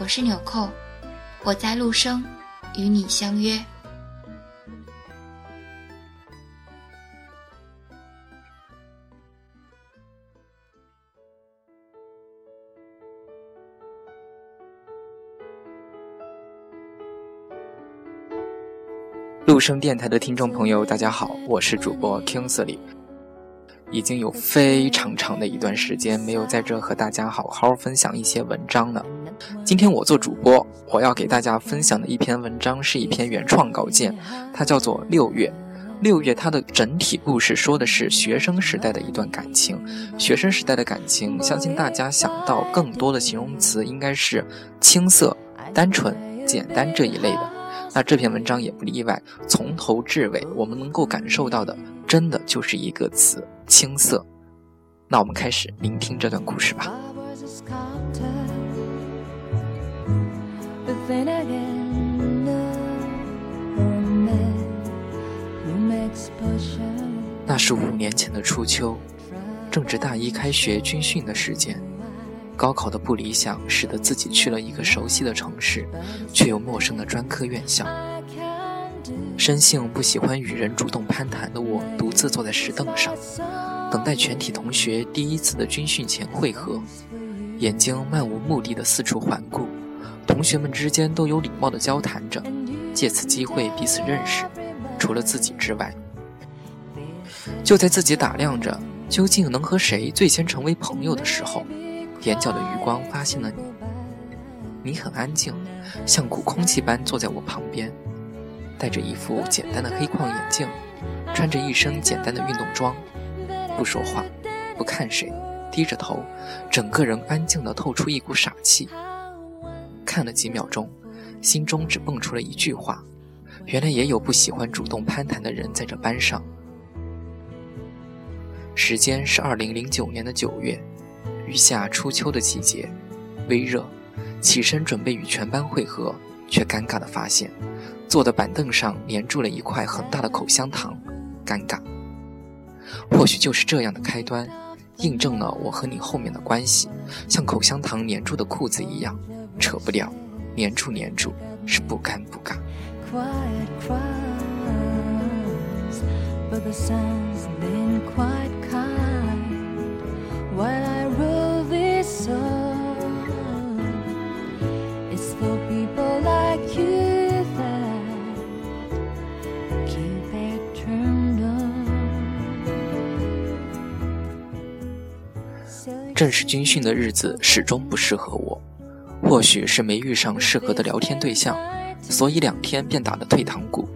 [0.00, 0.68] 我是纽扣，
[1.42, 2.22] 我在陆生，
[2.76, 3.58] 与你相约。
[19.46, 22.78] 陆生电台的听众朋友，大家好，我是主播 Kingsley。
[23.90, 29.04] 已经有非常长的一段时间没有在这和大家好好分享一些文章了。
[29.64, 34.16] 今天我做主播，我要给大家分享的一篇文章是一篇原创稿件，
[34.52, 35.48] 它叫做《六月》。
[36.00, 39.76] 六月它的整体故事说的是学生时代的一段感情。
[40.16, 44.44] 学生时代的感情，相信大家想到更多的形容词应该是
[44.80, 45.36] 青涩、
[45.74, 47.50] 单纯、简单这一类的。
[47.94, 53.44] 那这篇文章也不例外，从头至尾我们能够感受到的，真的就是一个词。
[53.66, 54.24] 青涩，
[55.08, 56.94] 那我们开始聆听这段故事吧。
[67.46, 68.96] 那是五年前的初秋，
[69.70, 71.80] 正值大一开学军训的时间。
[72.56, 75.86] 高考的不理想，使得自己去了一个熟悉的城市，
[76.32, 77.86] 却又陌生的专科院校。
[79.36, 83.14] 生性不喜欢与人主动攀谈的我，独自坐在石凳上，
[83.90, 86.82] 等待全体同学第一次的军训前会合，
[87.58, 89.68] 眼睛漫无目的的四处环顾，
[90.26, 92.42] 同学们之间都有礼貌的交谈着，
[92.92, 94.44] 借此机会彼此认识。
[94.98, 95.94] 除了自己之外，
[97.62, 98.78] 就在自己打量着
[99.08, 101.64] 究竟能和谁最先成为朋友的时候，
[102.22, 103.62] 眼角的余光发现了你。
[104.82, 105.54] 你很安静，
[106.06, 107.92] 像股空气般坐在我旁边。
[108.78, 110.66] 戴着一副简单的黑框眼镜，
[111.34, 112.94] 穿着一身简单的运动装，
[113.76, 114.24] 不说话，
[114.76, 115.32] 不看谁，
[115.72, 116.22] 低着头，
[116.70, 118.88] 整个人安静的透出一股傻气。
[120.06, 120.88] 看了几秒钟，
[121.42, 123.02] 心中只蹦出了一句话：
[123.68, 126.42] 原来也有不喜欢主动攀谈的人在这班上。
[128.74, 130.82] 时间是二零零九年的九月，
[131.46, 132.88] 余下初秋的季节，
[133.46, 133.86] 微热，
[134.40, 136.14] 起身准备与全班会合，
[136.48, 137.50] 却尴尬地发现。
[138.08, 140.98] 坐的板凳上粘住了一块很大的口香糖，
[141.44, 141.78] 尴尬。
[143.10, 144.48] 或许就是这样的开端，
[144.96, 146.88] 印证了我和你后面的关系，
[147.28, 149.14] 像口香糖粘住的裤子一样，
[149.58, 150.10] 扯不掉，
[150.56, 151.34] 粘住粘住，
[151.66, 152.56] 是不尴不尬。
[153.10, 159.98] Quiet crowds，but the sun's been quite kind。
[160.54, 163.32] while I wrote this song.
[165.10, 168.02] It's for people like you that
[169.86, 171.86] keep it turned on。
[176.14, 178.60] 正式军训的日子始终不适合我，
[179.22, 181.56] 或许是没遇上适合的聊天对象。
[182.08, 183.88] 所以两天便打了退堂鼓。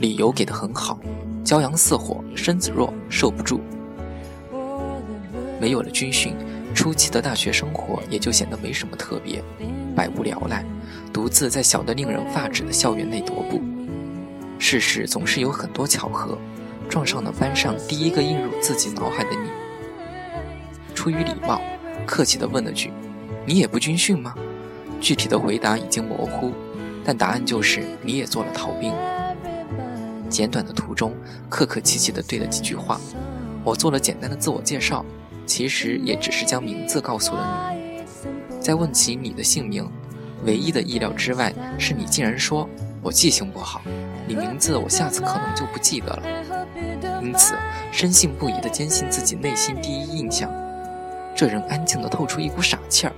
[0.00, 0.98] 理由给的很好，
[1.44, 3.60] 骄阳似火，身子弱，受不住。
[5.60, 6.34] 没有了军训，
[6.74, 9.42] 初期的大学生活也就显得没什么特别，
[9.94, 10.64] 百无聊赖，
[11.12, 13.60] 独自在小得令人发指的校园内踱步。
[14.58, 16.36] 事实总是有很多巧合，
[16.88, 19.50] 撞上了班上第一个映入自己脑海的你。
[20.94, 21.60] 出于礼貌，
[22.06, 22.90] 客气地问了句
[23.46, 24.34] ：“你也不军训吗？”
[25.00, 26.52] 具体的回答已经模糊，
[27.04, 28.92] 但答案就是你也做了逃兵。
[30.28, 31.12] 简短的途中，
[31.48, 33.00] 客客气气地对了几句话，
[33.62, 35.04] 我做了简单的自我介绍，
[35.44, 38.02] 其实也只是将名字告诉了你。
[38.60, 39.86] 在问起你的姓名，
[40.44, 42.68] 唯一的意料之外是你竟然说
[43.02, 43.82] 我记性不好，
[44.26, 46.22] 你名字我下次可能就不记得了。
[47.20, 47.54] 因此，
[47.92, 50.50] 深信不疑地坚信自己内心第一印象。
[51.34, 53.12] 这人安静的透出一股傻气儿。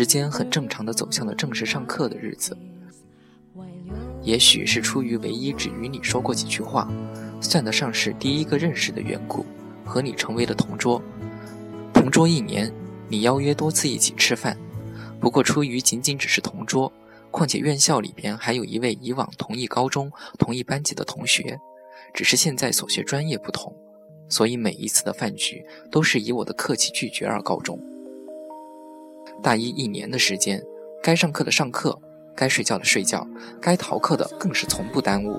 [0.00, 2.56] 时间很正常的走向了正式上课的日子。
[4.22, 6.90] 也许是出于唯一只与你说过几句话，
[7.38, 9.44] 算得上是第一个认识的缘故，
[9.84, 11.02] 和你成为了同桌。
[11.92, 12.72] 同桌一年，
[13.10, 14.56] 你邀约多次一起吃饭，
[15.20, 16.90] 不过出于仅仅只是同桌，
[17.30, 21.60] 况且院校里边还有一位以往同一高中、同一班级的同学，
[22.14, 23.70] 只是现在所学专业不同，
[24.30, 27.78] 所以每一次的饭局都是以我的客气拒绝而告终。
[29.42, 30.62] 大一一年的时间，
[31.02, 31.98] 该上课的上课。
[32.32, 33.26] 该睡觉的睡觉，
[33.60, 35.38] 该逃课的更是从不耽误。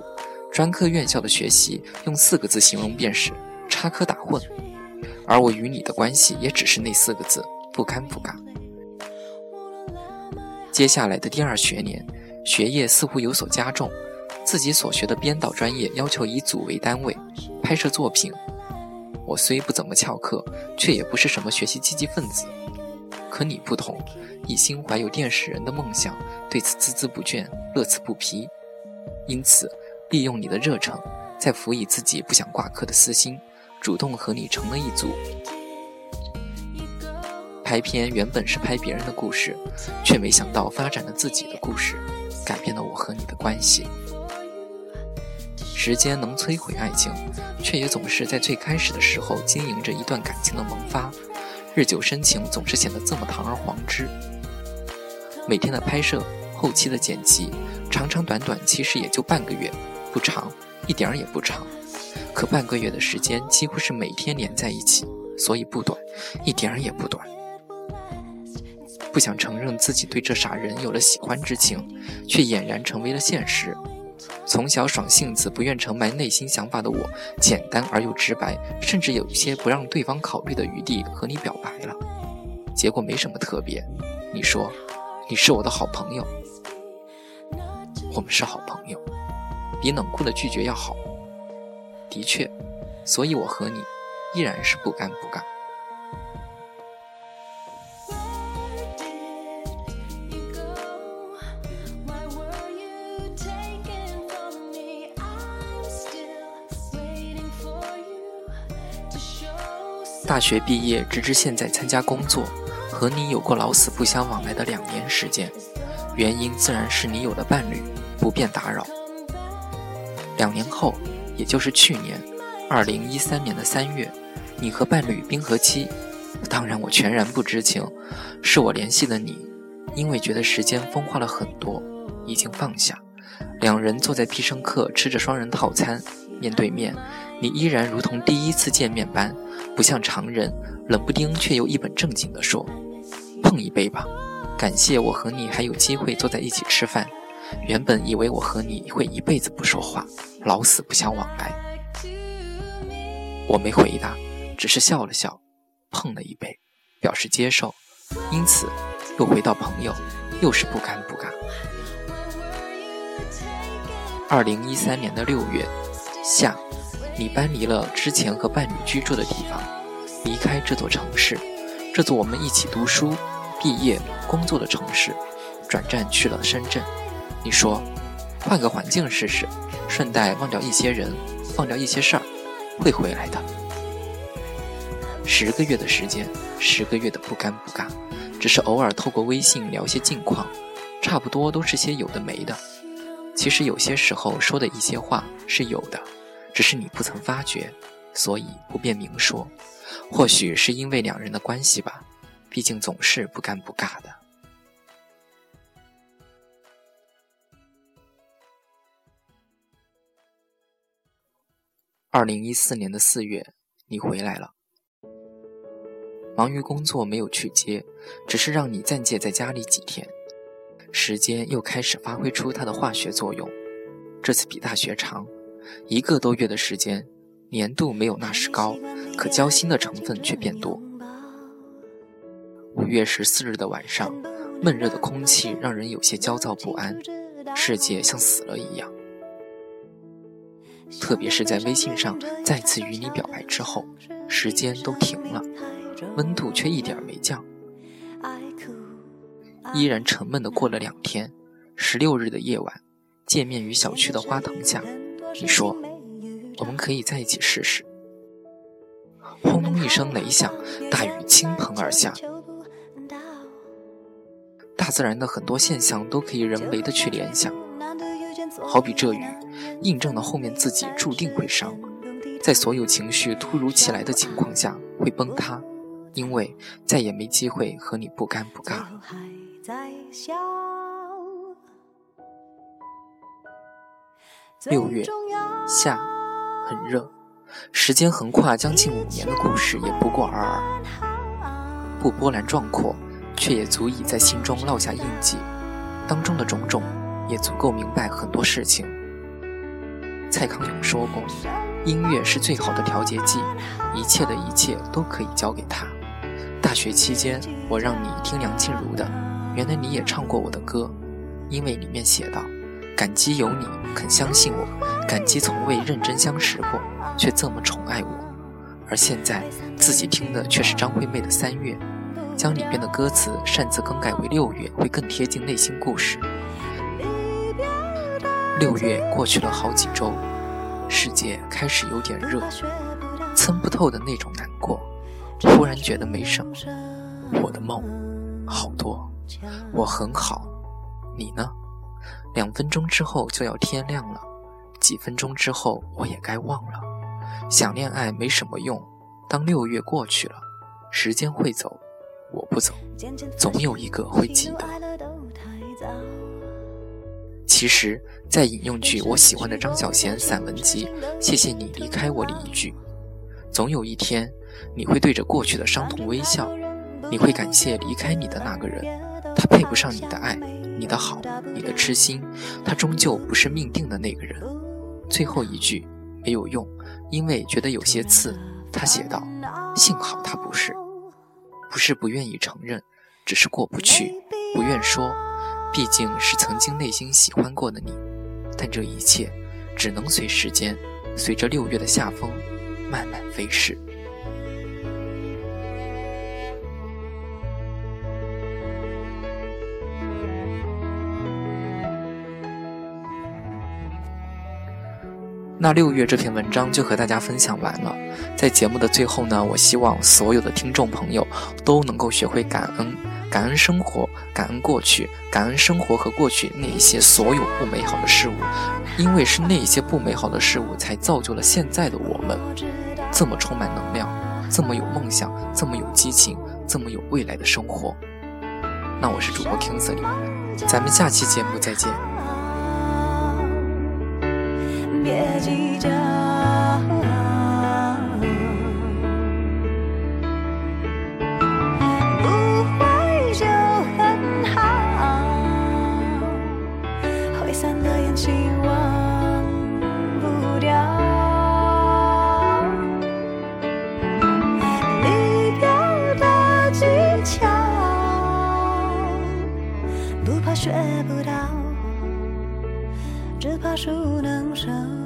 [0.51, 3.31] 专科院校的学习用四个字形容便是
[3.68, 4.39] 插科打诨，
[5.25, 7.44] 而我与你的关系也只是那四个字
[7.74, 8.36] 不尴不尬。
[10.71, 12.06] 接下来的第二学年，
[12.45, 13.89] 学业似乎有所加重，
[14.44, 17.18] 自己所学的编导专业要求以组为单位
[17.63, 18.31] 拍摄作品。
[19.25, 20.45] 我虽不怎么翘课，
[20.77, 22.45] 却也不是什么学习积极分子。
[23.31, 23.97] 可你不同，
[24.45, 26.15] 一心怀有电视人的梦想，
[26.49, 28.47] 对此孜孜不倦，乐此不疲。
[29.25, 29.71] 因此，
[30.09, 30.99] 利用你的热诚，
[31.39, 33.39] 再辅以自己不想挂科的私心，
[33.79, 35.07] 主动和你成了一组。
[37.63, 39.55] 拍片原本是拍别人的故事，
[40.03, 41.95] 却没想到发展了自己的故事，
[42.45, 43.87] 改变了我和你的关系。
[45.73, 47.11] 时间能摧毁爱情，
[47.63, 51.09] 却也总是在最开始的时候经营着一段感情的萌发。
[51.73, 54.06] 日久生情，总是显得这么堂而皇之。
[55.47, 56.21] 每天的拍摄、
[56.53, 57.50] 后期的剪辑，
[57.89, 59.71] 长长短短，其实也就半个月，
[60.12, 60.51] 不长，
[60.85, 61.65] 一点儿也不长。
[62.33, 65.06] 可半个月的时间，几乎是每天连在一起，
[65.38, 65.97] 所以不短，
[66.44, 67.25] 一点儿也不短。
[69.13, 71.88] 不想承认自己对这傻人有了喜欢之情，
[72.27, 73.75] 却俨然成为了现实。
[74.45, 76.97] 从小爽性子、不愿承埋内心想法的我，
[77.39, 81.95] 简单而又直白，甚至有一些不让对方考虑的余地和你表白了。
[82.75, 83.83] 结果没什么特别，
[84.33, 84.71] 你说
[85.29, 86.25] 你是我的好朋友，
[88.13, 88.99] 我们是好朋友，
[89.81, 90.95] 比冷酷的拒绝要好。
[92.09, 92.49] 的确，
[93.05, 93.81] 所以我和你
[94.35, 95.41] 依然是不尴不尬。
[110.31, 112.45] 大学毕业，直至现在参加工作，
[112.89, 115.51] 和你有过老死不相往来的两年时间，
[116.15, 117.83] 原因自然是你有了伴侣，
[118.17, 118.87] 不便打扰。
[120.37, 120.95] 两年后，
[121.35, 122.17] 也就是去年，
[122.69, 124.09] 二零一三年的三月，
[124.57, 125.89] 你和伴侣冰河期，
[126.49, 127.85] 当然我全然不知情，
[128.41, 129.37] 是我联系了你，
[129.95, 131.83] 因为觉得时间风化了很多，
[132.25, 132.97] 已经放下。
[133.59, 136.01] 两人坐在必胜客吃着双人套餐，
[136.39, 136.95] 面对面，
[137.41, 139.35] 你依然如同第一次见面般。
[139.75, 140.53] 不像常人，
[140.88, 142.65] 冷不丁却又一本正经地说
[143.41, 144.05] ：“碰一杯吧，
[144.57, 147.07] 感谢我和你还有机会坐在一起吃饭。
[147.67, 150.05] 原本以为我和你会一辈子不说话，
[150.43, 151.53] 老死不相往来。”
[153.48, 154.15] 我没回答，
[154.57, 155.39] 只是笑了笑，
[155.89, 156.60] 碰了一杯，
[157.00, 157.74] 表示接受。
[158.31, 158.67] 因此，
[159.17, 159.93] 又回到朋友，
[160.41, 161.27] 又是不尴不尬。
[164.29, 165.65] 二零一三年的六月
[166.24, 166.55] 夏。
[167.18, 169.62] 你搬离了之前和伴侣居住的地方，
[170.24, 171.38] 离开这座城市，
[171.94, 173.13] 这座我们一起读书、
[173.62, 175.13] 毕业、工作的城市，
[175.68, 176.82] 转战去了深圳。
[177.44, 177.82] 你说，
[178.39, 179.48] 换个环境试试，
[179.88, 181.13] 顺带忘掉一些人，
[181.58, 182.22] 忘掉一些事儿，
[182.80, 183.41] 会回来的。
[185.25, 186.27] 十个月的时间，
[186.60, 187.86] 十个月的不尴不尬，
[188.39, 190.48] 只是偶尔透过微信聊些近况，
[191.01, 192.58] 差不多都是些有的没的。
[193.36, 196.00] 其实有些时候说的一些话是有的。
[196.62, 197.74] 只是你不曾发觉，
[198.13, 199.50] 所以不便明说。
[200.12, 202.06] 或许是因为两人的关系吧，
[202.51, 204.15] 毕竟总是不尴不尬的。
[212.12, 213.44] 二零一四年的四月，
[213.88, 214.53] 你回来了。
[216.38, 217.84] 忙于工作没有去接，
[218.27, 220.08] 只是让你暂借在家里几天。
[220.91, 223.50] 时间又开始发挥出它的化学作用，
[224.22, 225.25] 这次比大学长。
[225.88, 227.08] 一个多月的时间，
[227.51, 228.77] 粘度没有那时高，
[229.18, 230.82] 可交心的成分却变多。
[232.75, 234.13] 五月十四日的晚上，
[234.62, 236.98] 闷热的空气让人有些焦躁不安，
[237.56, 238.91] 世界像死了一样。
[241.00, 243.86] 特别是在微信上再次与你表白之后，
[244.27, 245.41] 时间都停了，
[246.15, 247.44] 温度却一点没降，
[249.74, 251.32] 依然沉闷的过了两天。
[251.75, 252.82] 十六日的夜晚，
[253.25, 254.84] 见面于小区的花藤下。
[255.33, 255.75] 你说，
[256.57, 257.85] 我们可以在一起试试。
[259.43, 260.53] 轰隆一声雷响，
[260.89, 262.13] 大雨倾盆而下。
[264.75, 267.53] 大自然的很多现象都可以人为的去联想。
[268.63, 269.23] 好比这雨，
[269.81, 271.77] 印证了后面自己注定会伤，
[272.41, 275.61] 在所有情绪突如其来的情况下会崩塌，
[276.13, 278.85] 因为再也没机会和你不尴不尬。
[284.70, 285.03] 六月，
[285.68, 285.98] 夏，
[286.68, 287.10] 很热，
[287.72, 290.84] 时间横跨将近五年的故事也不过尔尔，
[292.00, 292.96] 不波澜壮阔，
[293.36, 295.38] 却也足以在心中烙下印记，
[296.08, 296.84] 当中的种种。
[297.27, 298.86] 也足够明白很多事情。
[300.30, 301.24] 蔡康永说过
[301.86, 303.39] ：“音乐是最好的调节剂，
[303.96, 305.88] 一切的一切都可以交给他。”
[306.62, 307.39] 大学期间，
[307.70, 309.10] 我让你听梁静茹的，
[309.56, 310.91] 原来你也唱过我的歌，
[311.50, 312.41] 因为里面写道
[312.95, 314.67] ：“感激有你肯相信我，
[315.07, 316.79] 感激从未认真相识过，
[317.17, 318.10] 却这么宠爱我。”
[318.89, 319.43] 而现在
[319.77, 321.74] 自己听的却是张惠妹的《三月》，
[322.36, 326.19] 将里边的歌词擅自更改为《六月》，会更贴近内心故事。
[328.60, 330.12] 六月过去了好几周，
[330.89, 332.41] 世界开始有点热，
[333.33, 334.79] 参不透的那种难过。
[335.43, 336.53] 忽然觉得没什么，
[337.41, 337.81] 我的梦
[338.45, 339.10] 好多，
[339.74, 340.48] 我很好，
[341.17, 341.50] 你呢？
[342.34, 344.22] 两分钟之后就要天亮了，
[344.79, 346.79] 几分钟之后我也该忘了。
[347.50, 348.81] 想恋爱没什么用，
[349.29, 350.36] 当六月过去了，
[350.91, 351.79] 时间会走，
[352.31, 352.74] 我不走，
[353.38, 354.65] 总有一个会记得。
[357.46, 360.86] 其实，再引用句我喜欢的张小娴散文集
[361.22, 362.74] 《谢谢你离开我》里一句
[363.51, 364.31] ：“总有一天，
[364.75, 366.50] 你会对着过去的伤痛微笑，
[367.12, 368.84] 你会感谢离开你的那个人，
[369.36, 370.36] 他配不上你的爱、
[370.81, 371.21] 你的好、
[371.53, 372.23] 你的痴心，
[372.65, 374.41] 他终究不是命定的那个人。”
[375.07, 375.85] 最后一句
[376.25, 376.67] 没有用，
[377.11, 378.35] 因为觉得有些刺。
[378.73, 379.21] 他写道
[379.77, 380.73] ：“幸好他不是，
[381.69, 382.81] 不是不愿意承认，
[383.27, 384.11] 只是过不去，
[384.55, 385.13] 不愿说。”
[385.71, 387.93] 毕竟是曾经内心喜欢过的你，
[388.57, 389.31] 但这一切
[389.77, 390.75] 只能随时间，
[391.15, 392.29] 随着六月的夏风
[392.89, 393.77] 慢慢飞逝。
[405.63, 407.96] 那六月这篇文章就和大家分享完了。
[408.36, 411.25] 在节目的最后呢，我希望所有的听众朋友
[411.63, 412.98] 都能够学会感恩。
[413.30, 418.34] 感恩生活，感恩过去，感恩生活和过去那一些所有不美好的事物，
[418.98, 422.39] 因为是那一些不美好的事物，才造就了现在的我们，
[423.12, 424.10] 这么充满能量，
[424.50, 426.36] 这么有梦想，这么有激情，
[426.68, 427.96] 这么有未来的生活。
[429.00, 430.01] 那我是主播 Kingsley，
[430.65, 431.88] 咱们下期节目再见。
[435.03, 435.89] 别计较，
[442.22, 442.25] 不
[442.77, 443.46] 会就
[443.98, 444.00] 很
[444.53, 444.55] 好。
[447.41, 448.31] 挥散的烟气，
[448.63, 448.70] 忘
[450.22, 450.70] 不掉。
[455.01, 455.05] 你
[455.60, 455.65] 丢
[456.20, 456.25] 的
[456.72, 456.86] 技
[457.24, 457.48] 巧，
[460.24, 460.72] 不怕学
[461.08, 461.40] 不到。
[463.62, 465.00] 怕熟能生